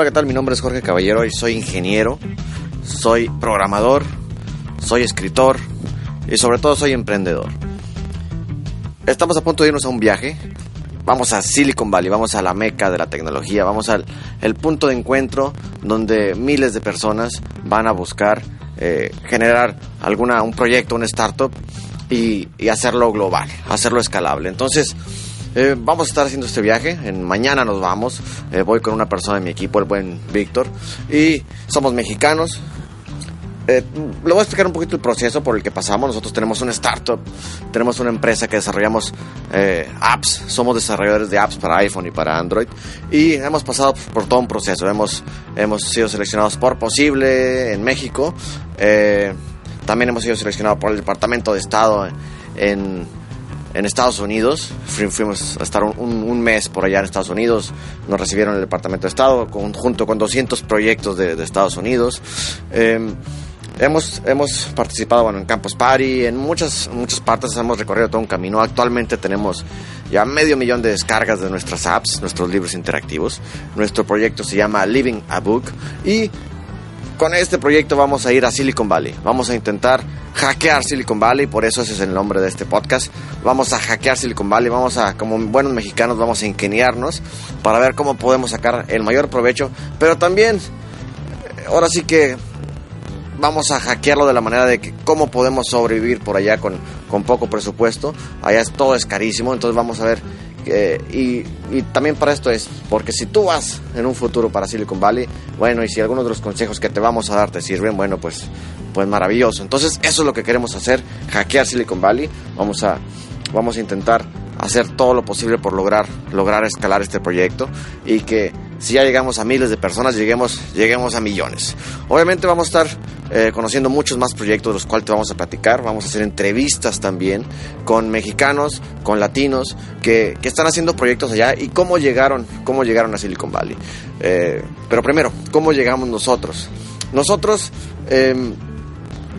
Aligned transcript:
Hola, 0.00 0.08
¿qué 0.08 0.14
tal? 0.14 0.24
Mi 0.24 0.32
nombre 0.32 0.54
es 0.54 0.62
Jorge 0.62 0.80
Caballero 0.80 1.26
y 1.26 1.30
soy 1.30 1.52
ingeniero, 1.52 2.18
soy 2.82 3.28
programador, 3.38 4.02
soy 4.82 5.02
escritor 5.02 5.58
y 6.26 6.38
sobre 6.38 6.58
todo 6.58 6.74
soy 6.74 6.92
emprendedor. 6.92 7.50
Estamos 9.04 9.36
a 9.36 9.42
punto 9.42 9.62
de 9.62 9.68
irnos 9.68 9.84
a 9.84 9.90
un 9.90 10.00
viaje. 10.00 10.38
Vamos 11.04 11.34
a 11.34 11.42
Silicon 11.42 11.90
Valley, 11.90 12.08
vamos 12.08 12.34
a 12.34 12.40
la 12.40 12.54
meca 12.54 12.90
de 12.90 12.96
la 12.96 13.10
tecnología, 13.10 13.62
vamos 13.62 13.90
al 13.90 14.06
el 14.40 14.54
punto 14.54 14.86
de 14.86 14.94
encuentro 14.94 15.52
donde 15.82 16.34
miles 16.34 16.72
de 16.72 16.80
personas 16.80 17.34
van 17.64 17.86
a 17.86 17.92
buscar 17.92 18.40
eh, 18.78 19.14
generar 19.26 19.76
alguna, 20.00 20.42
un 20.42 20.52
proyecto, 20.52 20.94
un 20.94 21.02
startup 21.02 21.52
y, 22.08 22.48
y 22.56 22.68
hacerlo 22.68 23.12
global, 23.12 23.50
hacerlo 23.68 24.00
escalable. 24.00 24.48
Entonces, 24.48 24.96
eh, 25.54 25.74
vamos 25.76 26.06
a 26.06 26.10
estar 26.10 26.26
haciendo 26.26 26.46
este 26.46 26.60
viaje. 26.60 26.98
En, 27.04 27.24
mañana 27.24 27.64
nos 27.64 27.80
vamos. 27.80 28.20
Eh, 28.52 28.62
voy 28.62 28.80
con 28.80 28.94
una 28.94 29.08
persona 29.08 29.38
de 29.38 29.44
mi 29.44 29.50
equipo, 29.50 29.78
el 29.78 29.84
buen 29.84 30.20
Víctor. 30.32 30.66
Y 31.10 31.42
somos 31.66 31.92
mexicanos. 31.92 32.60
Eh, 33.66 33.84
le 34.24 34.30
voy 34.32 34.38
a 34.38 34.42
explicar 34.42 34.66
un 34.66 34.72
poquito 34.72 34.96
el 34.96 35.02
proceso 35.02 35.42
por 35.42 35.56
el 35.56 35.62
que 35.62 35.70
pasamos. 35.70 36.08
Nosotros 36.08 36.32
tenemos 36.32 36.60
una 36.60 36.70
startup, 36.72 37.20
tenemos 37.72 38.00
una 38.00 38.10
empresa 38.10 38.48
que 38.48 38.56
desarrollamos 38.56 39.12
apps. 40.00 40.44
Somos 40.46 40.76
desarrolladores 40.76 41.30
de 41.30 41.38
apps 41.38 41.56
para 41.56 41.78
iPhone 41.78 42.06
y 42.06 42.10
para 42.10 42.38
Android. 42.38 42.68
Y 43.10 43.34
hemos 43.34 43.64
pasado 43.64 43.94
por 44.12 44.26
todo 44.26 44.40
un 44.40 44.48
proceso. 44.48 44.88
Hemos, 44.88 45.22
hemos 45.56 45.82
sido 45.82 46.08
seleccionados 46.08 46.56
por 46.56 46.78
Posible 46.78 47.72
en 47.72 47.82
México. 47.82 48.34
también 49.84 50.08
hemos 50.08 50.22
sido 50.22 50.36
seleccionados 50.36 50.78
por 50.78 50.90
el 50.90 50.96
Departamento 50.96 51.52
de 51.52 51.58
Estado 51.58 52.08
en 52.56 53.19
en 53.74 53.86
Estados 53.86 54.18
Unidos. 54.18 54.70
Fuimos 54.86 55.56
a 55.58 55.62
estar 55.62 55.82
un, 55.82 56.40
mes 56.40 56.68
por 56.68 56.84
allá 56.84 56.98
en 56.98 57.04
Estados 57.04 57.28
Unidos. 57.28 57.72
Nos 58.08 58.18
recibieron 58.18 58.54
en 58.54 58.60
el 58.60 58.66
Departamento 58.66 59.02
de 59.02 59.08
Estado 59.08 59.46
junto 59.50 60.06
con 60.06 60.18
200 60.18 60.62
proyectos 60.62 61.16
de, 61.16 61.42
Estados 61.42 61.76
Unidos. 61.76 62.20
Em, 62.72 63.14
hemos, 63.78 64.22
hemos 64.26 64.64
participado 64.74 65.24
bueno, 65.24 65.38
en 65.38 65.44
Campus 65.44 65.74
Party, 65.74 66.26
en 66.26 66.36
muchas, 66.36 66.88
muchas 66.92 67.20
partes 67.20 67.56
hemos 67.56 67.78
recorrido 67.78 68.08
todo 68.08 68.20
un 68.20 68.26
camino. 68.26 68.60
Actualmente 68.60 69.16
tenemos 69.16 69.64
ya 70.10 70.24
medio 70.24 70.56
millón 70.56 70.82
de 70.82 70.90
descargas 70.90 71.40
de 71.40 71.50
nuestras 71.50 71.86
apps, 71.86 72.20
nuestros 72.20 72.50
libros 72.50 72.74
interactivos. 72.74 73.40
Nuestro 73.76 74.04
proyecto 74.04 74.44
se 74.44 74.56
llama 74.56 74.84
Living 74.86 75.20
a 75.28 75.40
Book 75.40 75.64
y 76.04 76.30
con 77.20 77.34
este 77.34 77.58
proyecto 77.58 77.98
vamos 77.98 78.24
a 78.24 78.32
ir 78.32 78.46
a 78.46 78.50
Silicon 78.50 78.88
Valley. 78.88 79.14
Vamos 79.22 79.50
a 79.50 79.54
intentar 79.54 80.02
hackear 80.32 80.82
Silicon 80.82 81.20
Valley, 81.20 81.46
por 81.46 81.66
eso 81.66 81.82
ese 81.82 81.92
es 81.92 82.00
el 82.00 82.14
nombre 82.14 82.40
de 82.40 82.48
este 82.48 82.64
podcast. 82.64 83.12
Vamos 83.44 83.74
a 83.74 83.78
hackear 83.78 84.16
Silicon 84.16 84.48
Valley, 84.48 84.70
vamos 84.70 84.96
a, 84.96 85.18
como 85.18 85.38
buenos 85.38 85.74
mexicanos, 85.74 86.16
vamos 86.16 86.42
a 86.42 86.46
ingeniarnos 86.46 87.20
para 87.62 87.78
ver 87.78 87.94
cómo 87.94 88.16
podemos 88.16 88.52
sacar 88.52 88.86
el 88.88 89.02
mayor 89.02 89.28
provecho, 89.28 89.70
pero 89.98 90.16
también, 90.16 90.60
ahora 91.68 91.90
sí 91.90 92.04
que 92.04 92.38
vamos 93.38 93.70
a 93.70 93.80
hackearlo 93.80 94.26
de 94.26 94.32
la 94.32 94.40
manera 94.40 94.64
de 94.64 94.80
que 94.80 94.94
cómo 95.04 95.30
podemos 95.30 95.66
sobrevivir 95.66 96.20
por 96.20 96.38
allá 96.38 96.56
con, 96.56 96.78
con 97.10 97.24
poco 97.24 97.50
presupuesto. 97.50 98.14
Allá 98.40 98.62
es, 98.62 98.72
todo 98.72 98.94
es 98.94 99.04
carísimo, 99.04 99.52
entonces 99.52 99.76
vamos 99.76 100.00
a 100.00 100.06
ver 100.06 100.22
y, 100.66 101.42
también 101.92 102.16
para 102.16 102.32
esto 102.32 102.50
es, 102.50 102.68
porque 102.88 103.12
si 103.12 103.26
tú 103.26 103.44
vas 103.44 103.80
en 103.94 104.06
un 104.06 104.14
futuro 104.14 104.50
para 104.50 104.66
Silicon 104.66 105.00
Valley, 105.00 105.26
bueno, 105.58 105.84
y 105.84 105.88
si 105.88 106.00
algunos 106.00 106.24
de 106.24 106.30
los 106.30 106.40
consejos 106.40 106.80
que 106.80 106.88
te 106.88 107.00
vamos 107.00 107.30
a 107.30 107.36
dar 107.36 107.50
te 107.50 107.60
sirven, 107.60 107.96
bueno, 107.96 108.18
pues, 108.18 108.44
pues 108.92 109.06
maravilloso. 109.06 109.62
Entonces, 109.62 109.98
eso 110.02 110.22
es 110.22 110.26
lo 110.26 110.32
que 110.32 110.42
queremos 110.42 110.74
hacer, 110.74 111.02
hackear 111.30 111.66
Silicon 111.66 112.00
Valley. 112.00 112.28
Vamos 112.56 112.82
a, 112.82 112.98
vamos 113.52 113.76
a 113.76 113.80
intentar 113.80 114.24
hacer 114.58 114.88
todo 114.88 115.14
lo 115.14 115.24
posible 115.24 115.58
por 115.58 115.72
lograr, 115.72 116.06
lograr 116.32 116.64
escalar 116.64 117.00
este 117.00 117.18
proyecto 117.20 117.68
y 118.04 118.20
que 118.20 118.52
si 118.78 118.94
ya 118.94 119.04
llegamos 119.04 119.38
a 119.38 119.44
miles 119.44 119.70
de 119.70 119.76
personas, 119.76 120.14
lleguemos, 120.16 120.60
lleguemos 120.74 121.14
a 121.14 121.20
millones. 121.20 121.76
Obviamente 122.08 122.46
vamos 122.46 122.66
a 122.74 122.84
estar 122.84 122.98
eh, 123.32 123.52
conociendo 123.54 123.88
muchos 123.88 124.18
más 124.18 124.34
proyectos 124.34 124.72
de 124.72 124.74
los 124.74 124.86
cuales 124.86 125.04
te 125.06 125.12
vamos 125.12 125.30
a 125.30 125.36
platicar. 125.36 125.82
Vamos 125.82 126.04
a 126.04 126.08
hacer 126.08 126.22
entrevistas 126.22 126.98
también 126.98 127.44
con 127.84 128.10
mexicanos, 128.10 128.82
con 129.04 129.20
latinos 129.20 129.76
que, 130.02 130.36
que 130.40 130.48
están 130.48 130.66
haciendo 130.66 130.96
proyectos 130.96 131.30
allá 131.30 131.54
y 131.56 131.68
cómo 131.68 131.98
llegaron, 131.98 132.46
cómo 132.64 132.82
llegaron 132.82 133.14
a 133.14 133.18
Silicon 133.18 133.52
Valley. 133.52 133.76
Eh, 134.20 134.64
pero 134.88 135.02
primero, 135.02 135.32
¿cómo 135.52 135.72
llegamos 135.72 136.08
nosotros? 136.08 136.68
Nosotros 137.12 137.70
em, 138.08 138.54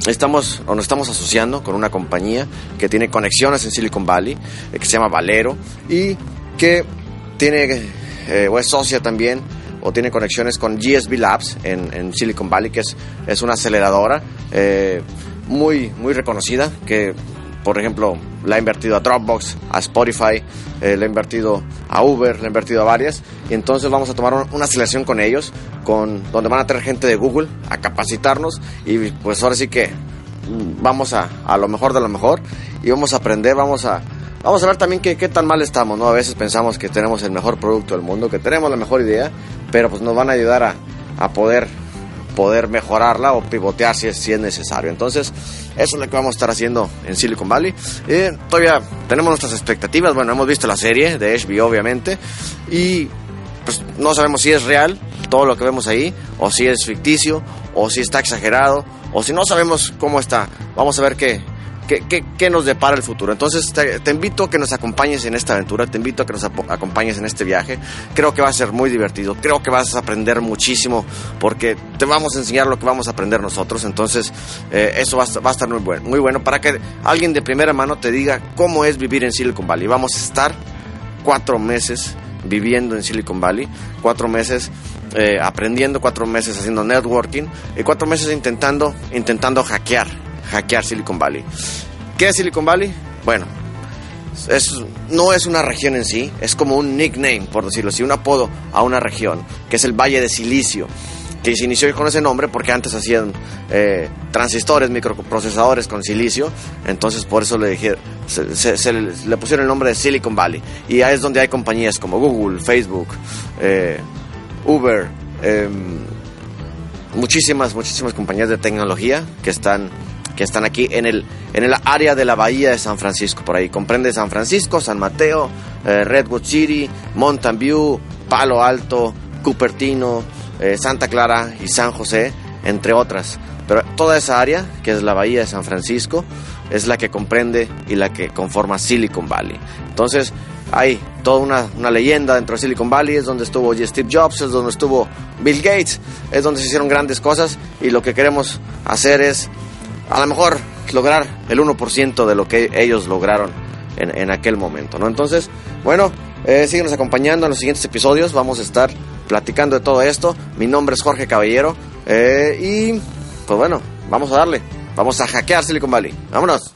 estamos 0.08 0.62
o 0.68 0.74
nos 0.74 0.86
estamos 0.86 1.10
asociando 1.10 1.62
con 1.62 1.76
una 1.76 1.90
compañía 1.90 2.48
que 2.80 2.88
tiene 2.88 3.10
conexiones 3.10 3.66
en 3.66 3.72
Silicon 3.72 4.06
Valley, 4.06 4.38
eh, 4.72 4.80
que 4.80 4.86
se 4.86 4.94
llama 4.94 5.10
Valero 5.10 5.58
y 5.90 6.16
que 6.58 6.86
tiene 7.38 8.02
o 8.50 8.60
es 8.60 8.70
socia 8.70 9.02
también 9.02 9.42
o 9.82 9.92
tiene 9.92 10.12
conexiones 10.12 10.58
con 10.58 10.78
GSB 10.78 11.18
Labs 11.18 11.58
en, 11.64 12.14
Silicon 12.14 12.50
Valley, 12.50 12.72
que 12.72 12.82
es, 12.82 12.96
es 13.28 13.42
una 13.42 13.54
aceleradora 13.54 14.22
eh, 14.52 15.02
muy, 15.48 15.90
muy 15.90 16.14
reconocida, 16.14 16.72
que 16.86 17.14
por 17.64 17.80
ejemplo 17.80 18.18
la 18.46 18.56
ha 18.56 18.60
invertido 18.60 18.96
a 18.96 19.00
Dropbox, 19.00 19.58
a 19.72 19.80
Spotify, 19.80 20.42
eh, 20.82 20.98
le 20.98 21.06
ha 21.06 21.08
invertido 21.08 21.64
a 21.90 22.04
Uber, 22.04 22.40
le 22.40 22.46
ha 22.46 22.48
invertido 22.48 22.82
a 22.82 22.86
varias, 22.86 23.22
y 23.50 23.54
entonces 23.54 23.90
vamos 23.90 24.10
a 24.10 24.14
tomar 24.14 24.48
una 24.52 24.66
aceleración 24.66 25.04
con 25.04 25.20
ellos, 25.20 25.54
con, 25.84 26.24
donde 26.32 26.50
van 26.50 26.60
a 26.60 26.68
tener 26.68 26.82
gente 26.82 27.08
de 27.08 27.16
Google 27.16 27.48
a 27.70 27.78
capacitarnos, 27.78 28.62
y 28.86 28.98
pues 29.12 29.42
ahora 29.44 29.56
sí 29.56 29.68
que 29.68 29.90
vamos 30.82 31.14
a, 31.14 31.30
a 31.46 31.58
lo 31.58 31.68
mejor 31.68 31.94
de 31.94 32.02
lo 32.02 32.10
mejor, 32.10 32.42
y 32.84 32.90
vamos 32.90 33.14
a 33.14 33.18
aprender, 33.18 33.56
vamos 33.56 33.86
a 33.86 34.02
Vamos 34.44 34.64
a 34.64 34.68
ver 34.68 34.78
también 34.78 35.02
qué, 35.02 35.16
qué 35.18 35.30
tan 35.30 35.46
mal 35.46 35.62
estamos, 35.62 36.00
¿no? 36.00 36.08
A 36.08 36.14
veces 36.14 36.34
pensamos 36.34 36.80
que 36.80 36.90
tenemos 36.90 37.22
el 37.22 37.32
mejor 37.32 37.60
producto 37.60 37.94
del 37.94 38.04
mundo, 38.04 38.28
que 38.28 38.40
tenemos 38.40 38.72
la 38.72 38.76
mejor 38.76 39.02
idea, 39.02 39.32
pero 39.72 39.90
pues 39.90 40.02
nos 40.02 40.16
van 40.16 40.30
a 40.30 40.34
ayudar 40.34 40.64
a, 40.64 40.76
a 41.18 41.34
poder, 41.34 41.68
poder 42.36 42.68
mejorarla 42.68 43.34
o 43.34 43.42
pivotear 43.42 43.96
si 43.96 44.08
es, 44.08 44.18
si 44.18 44.34
es 44.34 44.40
necesario. 44.40 44.90
Entonces, 44.90 45.34
eso 45.76 45.96
es 45.96 46.00
lo 46.00 46.10
que 46.10 46.16
vamos 46.16 46.36
a 46.36 46.38
estar 46.38 46.50
haciendo 46.50 46.90
en 47.06 47.16
Silicon 47.16 47.48
Valley. 47.48 47.74
Eh, 48.08 48.32
todavía 48.50 48.82
tenemos 49.08 49.32
nuestras 49.32 49.54
expectativas, 49.54 50.14
bueno, 50.14 50.34
hemos 50.34 50.48
visto 50.48 50.68
la 50.68 50.78
serie 50.78 51.18
de 51.18 51.38
HBO 51.38 51.66
obviamente, 51.66 52.18
y 52.70 53.08
pues 53.64 53.82
no 53.98 54.14
sabemos 54.14 54.42
si 54.42 54.52
es 54.52 54.64
real 54.64 55.00
todo 55.30 55.46
lo 55.46 55.56
que 55.56 55.64
vemos 55.64 55.88
ahí, 55.88 56.14
o 56.40 56.52
si 56.52 56.68
es 56.68 56.86
ficticio, 56.86 57.42
o 57.74 57.90
si 57.90 58.02
está 58.02 58.20
exagerado, 58.20 58.84
o 59.14 59.24
si 59.24 59.34
no 59.34 59.46
sabemos 59.46 59.94
cómo 59.98 60.20
está. 60.20 60.50
Vamos 60.76 61.00
a 61.00 61.02
ver 61.04 61.16
qué, 61.16 61.42
qué, 62.38 62.50
nos 62.50 62.66
depara 62.66 62.96
el 62.96 63.04
futuro. 63.04 63.32
Entonces 63.34 63.72
te, 63.74 64.12
invito 64.12 64.46
a 64.46 64.50
que 64.50 64.58
nos 64.58 64.72
acompañes 64.72 65.26
en 65.26 65.36
esta 65.36 65.54
aventura, 65.54 65.88
te 65.88 65.98
invito 65.98 66.24
a 66.24 66.26
que 66.26 66.34
nos 66.34 66.44
acompañes 66.44 67.18
en 67.18 67.26
este 67.26 67.44
viaje. 67.44 67.78
Creo 68.14 68.34
que 68.34 68.42
va 68.42 68.50
a 68.50 68.54
ser 68.54 68.72
muy 68.72 68.90
divertido, 68.90 69.36
creo 69.36 69.62
que 69.62 69.70
vas 69.70 69.96
a 69.96 70.00
aprender 70.00 70.42
muchísimo 70.42 71.06
porque 71.40 71.76
te 71.98 72.06
vamos 72.06 72.36
a 72.36 72.40
enseñar 72.40 72.68
lo 72.68 72.80
que 72.80 72.86
vamos 72.86 73.08
a 73.08 73.12
aprender 73.12 73.42
nosotros. 73.42 73.84
Entonces 73.84 74.32
eh, 74.72 74.94
eso 74.98 75.18
va 75.18 75.24
a, 75.24 75.52
estar 75.52 75.68
muy 75.68 75.80
bueno, 75.80 76.08
muy 76.08 76.20
bueno 76.20 76.44
para 76.44 76.62
que 76.62 76.80
alguien 77.04 77.34
de 77.34 77.42
primera 77.42 77.74
mano 77.74 77.98
te 77.98 78.12
diga 78.12 78.42
cómo 78.56 78.86
es 78.86 78.98
vivir 78.98 79.24
en 79.24 79.32
Silicon 79.32 79.68
Valley. 79.68 79.88
Vamos 79.88 80.16
a 80.16 80.18
estar 80.18 80.54
cuatro 81.24 81.60
meses 81.60 82.16
viviendo 82.44 82.96
en 82.96 83.04
Silicon 83.04 83.40
Valley, 83.40 83.68
cuatro 84.02 84.28
meses 84.28 84.72
eh, 85.16 85.40
aprendiendo, 85.42 86.00
cuatro 86.00 86.26
meses 86.26 86.58
haciendo 86.58 86.84
networking 86.84 87.44
y 87.78 87.84
cuatro 87.84 88.08
meses 88.08 88.32
intentando, 88.32 88.96
intentando 89.14 89.64
hackear 89.64 90.31
hackear 90.52 90.86
Silicon 90.86 91.18
Valley. 91.18 91.44
¿Qué 92.18 92.30
es 92.30 92.36
Silicon 92.36 92.66
Valley? 92.66 92.94
Bueno, 93.26 93.46
es, 94.48 94.74
no 95.10 95.34
es 95.34 95.46
una 95.46 95.62
región 95.62 95.96
en 95.96 96.06
sí, 96.06 96.32
es 96.42 96.56
como 96.56 96.76
un 96.76 96.98
nickname, 96.98 97.48
por 97.52 97.66
decirlo 97.66 97.90
así, 97.90 98.04
un 98.04 98.12
apodo 98.12 98.50
a 98.74 98.82
una 98.84 99.00
región, 99.00 99.44
que 99.70 99.76
es 99.78 99.84
el 99.84 99.94
Valle 99.94 100.22
de 100.22 100.30
Silicio, 100.30 100.88
que 101.44 101.56
se 101.56 101.66
inició 101.66 101.94
con 101.96 102.08
ese 102.08 102.22
nombre 102.22 102.48
porque 102.48 102.72
antes 102.72 102.94
hacían 102.94 103.34
eh, 103.70 104.10
transistores, 104.32 104.90
microprocesadores 104.90 105.88
con 105.88 106.04
silicio, 106.04 106.52
entonces 106.86 107.26
por 107.26 107.44
eso 107.44 107.58
le, 107.58 107.70
dije, 107.70 107.96
se, 108.28 108.94
le 108.94 109.38
pusieron 109.38 109.64
el 109.64 109.68
nombre 109.68 109.90
de 109.90 109.96
Silicon 109.96 110.36
Valley. 110.36 110.62
Y 110.88 111.02
ahí 111.02 111.16
es 111.16 111.22
donde 111.22 111.40
hay 111.40 111.48
compañías 111.48 111.98
como 111.98 112.20
Google, 112.20 112.60
Facebook, 112.60 113.08
eh, 113.60 114.00
Uber, 114.66 115.08
em, 115.42 115.98
muchísimas, 117.16 117.74
muchísimas 117.74 118.14
compañías 118.14 118.50
de 118.50 118.58
tecnología 118.58 119.24
que 119.44 119.50
están 119.50 119.90
que 120.36 120.44
están 120.44 120.66
aquí 120.66 120.88
en 120.92 121.06
el, 121.06 121.26
en 121.54 121.64
el 121.64 121.74
área 121.86 122.16
de 122.16 122.26
la 122.26 122.36
bahía 122.36 122.72
de 122.72 122.78
San 122.78 122.98
Francisco, 122.98 123.44
por 123.44 123.56
ahí. 123.56 123.70
Comprende 123.70 124.14
San 124.14 124.30
Francisco, 124.30 124.82
San 124.82 125.00
Mateo, 125.00 125.50
eh, 125.86 126.04
Redwood 126.04 126.44
City, 126.44 126.90
Mountain 127.16 127.60
View, 127.60 128.00
Palo 128.30 128.64
Alto, 128.64 129.14
Cupertino, 129.44 130.24
eh, 130.60 130.78
Santa 130.78 131.08
Clara 131.08 131.54
y 131.64 131.68
San 131.68 131.92
José, 131.92 132.32
entre 132.64 132.94
otras. 132.94 133.40
Pero 133.68 133.84
toda 133.96 134.18
esa 134.18 134.40
área, 134.40 134.66
que 134.84 134.92
es 134.92 135.04
la 135.04 135.14
bahía 135.14 135.42
de 135.42 135.48
San 135.48 135.64
Francisco, 135.64 136.26
es 136.70 136.88
la 136.88 136.98
que 136.98 137.10
comprende 137.10 137.68
y 137.88 137.96
la 137.96 138.12
que 138.12 138.30
conforma 138.30 138.80
Silicon 138.80 139.28
Valley. 139.28 139.58
Entonces, 139.90 140.34
hay 140.72 141.00
toda 141.24 141.40
una, 141.40 141.68
una, 141.78 141.92
leyenda 141.92 142.36
dentro 142.36 142.56
de 142.56 142.62
Silicon 142.62 142.90
Valley, 142.90 143.18
es 143.18 143.26
donde 143.26 143.44
estuvo 143.44 143.74
Steve 143.76 144.10
Jobs, 144.12 144.42
es 144.42 144.52
donde 144.52 144.72
estuvo 144.72 145.08
Bill 145.42 145.62
Gates, 145.62 146.00
es 146.32 146.44
donde 146.44 146.62
se 146.62 146.68
hicieron 146.68 146.88
grandes 146.88 147.20
cosas 147.20 147.58
y 147.82 147.90
lo 147.90 148.02
que 148.02 148.14
queremos 148.14 148.60
hacer 148.86 149.22
es 149.22 149.50
a 150.12 150.20
lo 150.20 150.28
mejor 150.28 150.58
lograr 150.94 151.26
el 151.50 151.60
1% 151.60 152.26
de 152.26 152.36
lo 152.36 152.48
que 152.48 152.70
ellos 152.74 153.08
lograron 153.08 153.52
en, 153.98 154.32
aquel 154.32 154.58
momento, 154.58 154.98
¿no? 154.98 155.08
Entonces, 155.08 155.50
bueno, 155.84 156.12
eh, 156.46 156.68
síguenos 156.68 156.92
acompañando 156.92 157.46
en 157.46 157.52
los 157.52 157.60
siguientes 157.60 157.86
episodios, 157.86 158.34
vamos 158.34 158.60
a 158.60 158.64
estar 158.64 158.90
platicando 159.28 159.78
de 159.78 159.84
todo 159.84 160.02
esto. 160.02 160.36
Mi 160.58 160.68
nombre 160.68 160.96
es 160.96 161.02
Jorge 161.02 161.28
Caballero. 161.28 161.76
eh, 162.06 162.58
y 162.60 163.02
pues 163.46 163.58
bueno, 163.58 163.82
vamos 164.10 164.32
a 164.32 164.38
darle. 164.38 164.62
Vamos 164.96 165.22
a 165.22 165.28
hackear 165.28 165.64
Silicon 165.64 165.92
Valley. 165.92 166.14
Vámonos. 166.32 166.74